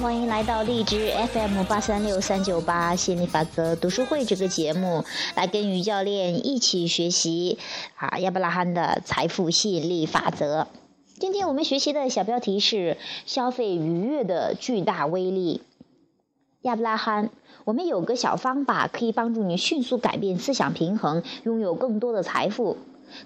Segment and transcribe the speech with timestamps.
[0.00, 5.04] 欢迎来到荔枝 FM 八三六三九八心理法则读书会这个节目，
[5.36, 7.58] 来跟于教练一起学习
[7.96, 10.66] 啊亚伯拉罕的财富吸引力法则。
[11.18, 15.62] 今天我们学习的小标题是消费愉悦的巨大威力。
[16.62, 17.30] 亚伯拉罕，
[17.64, 22.78] 我们有个小方法可以帮助你迅速改变思想平衡，拥有更多的财富。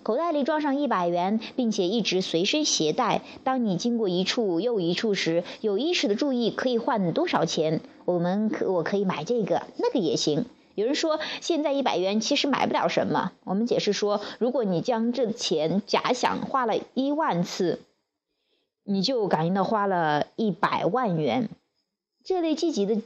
[0.03, 3.23] 口袋里装上一百元，并且一直随身携带。
[3.45, 7.81] 当你经过一处又一处时，有意识的注意可以换多少钱。
[8.05, 10.47] 我们可我可以买这个，那个也行。
[10.75, 13.33] 有人说现在一百元其实买不了什么。
[13.45, 17.81] 我们解释说，如果你将这钱假想花了一万次，
[18.85, 21.49] 你就感应到花了一百万元。
[22.25, 23.01] 这类积极的。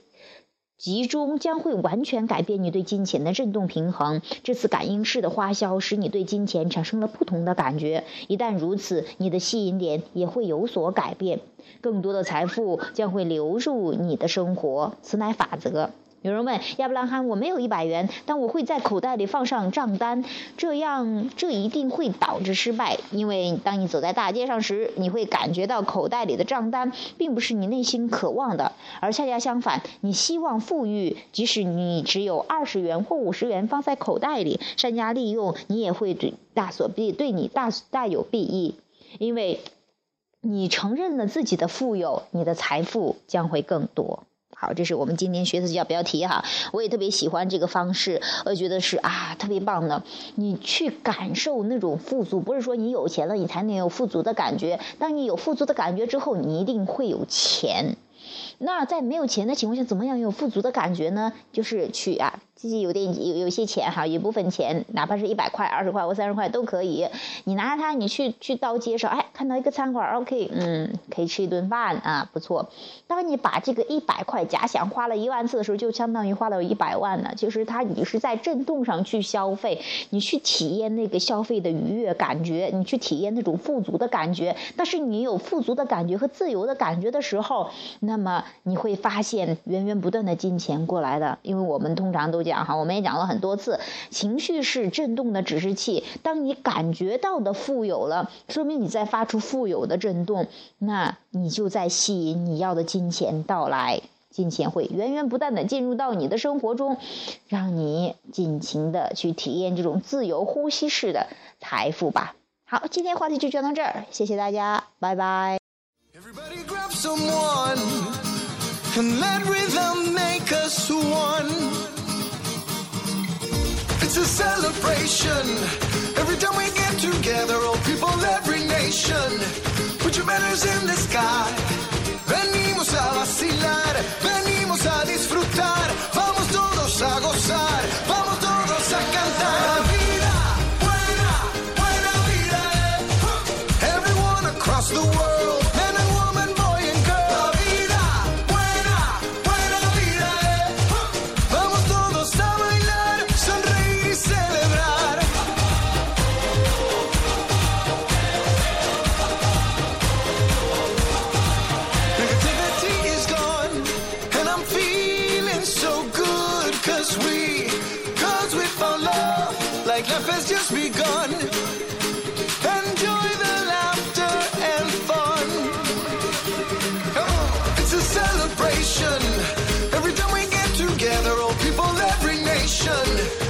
[0.80, 4.22] 集中将会完全改变你对金钱的振动平衡。
[4.42, 8.04] 这次感应式的花销使你对金钱产生了不同的感觉。
[8.28, 11.40] 一旦如此，你的吸引点也会有所改变。
[11.82, 14.94] 更多的财富将会流入你的生活。
[15.02, 15.90] 此乃法则。
[16.22, 20.22] 有人问亚伯拉罕：“我没有一百元，但我会在口袋里放上账单，
[20.58, 22.98] 这样这一定会导致失败。
[23.10, 31.16] 因为当你走在大街上时，你会感觉到口袋里的账单并不是你内心渴望的，而恰恰相反，你希望富裕。
[31.32, 38.74] 即使你只有二十元或五十元放在口袋里，善加利用，你也会对大所必对你大大有裨益，
[39.18, 39.60] 因为
[40.42, 44.24] 你承认了自己的富有，你的财富将会更多。”
[44.62, 50.02] 好，这是我们今天学的叫标题哈，我也特别喜欢这个方式，我觉得是啊，特别棒的。
[50.34, 57.96] 你去感受那种富足，不是说你有钱了你才能有富足的感觉，当你有富足的感觉之后，你一定会有钱。
[58.58, 61.32] 那在没有钱的情况下，怎么样有富足的感觉呢？
[61.54, 62.40] 就是去啊。
[62.60, 67.08] 自己有点有有些钱哈，一部分钱，哪怕是一百块、二十块或三十块都可以。
[67.44, 72.68] 你拿着它，你去去到街上，哎，看到一个餐馆，OK，嗯，可以吃一顿饭啊，不错。
[73.06, 77.32] 当你把这个一百块假想花了一万次的时候，就相当于花了一百万呢。
[77.34, 84.54] 其实它你是在震动上去消费，你去体验那个消费的愉悦感觉，你去体验那种富足的感觉。
[84.76, 87.70] 但是你有富足的感觉和自由的感觉的时候，
[88.00, 92.66] 那么你会发现源源不断的金钱过来的，因为我们通常都讲。
[92.66, 93.78] 哈，我们也讲了很多次，
[94.10, 96.04] 情绪是震动的指示器。
[96.22, 104.00] 当你感觉到的富有了，说明你在发出富有的震动，那你就在吸引你要的金钱到来，
[104.30, 106.98] 金钱会源源不断的进入到你的生活中，
[107.46, 111.28] 让你尽情的去体验这种自由呼吸式的
[111.60, 112.34] 财富吧。
[112.64, 115.58] 好，今天话题就讲到这儿，谢谢大家，拜拜。
[124.12, 125.46] It's a celebration.
[126.18, 129.38] Every time we get together, all people, every nation.
[130.00, 131.69] Put your banners in the sky.
[170.50, 171.30] just begun.
[171.30, 174.34] Enjoy the laughter
[174.72, 175.46] and fun.
[177.14, 179.22] Come on, it's a celebration.
[179.94, 183.49] Every time we get together, all people, every nation.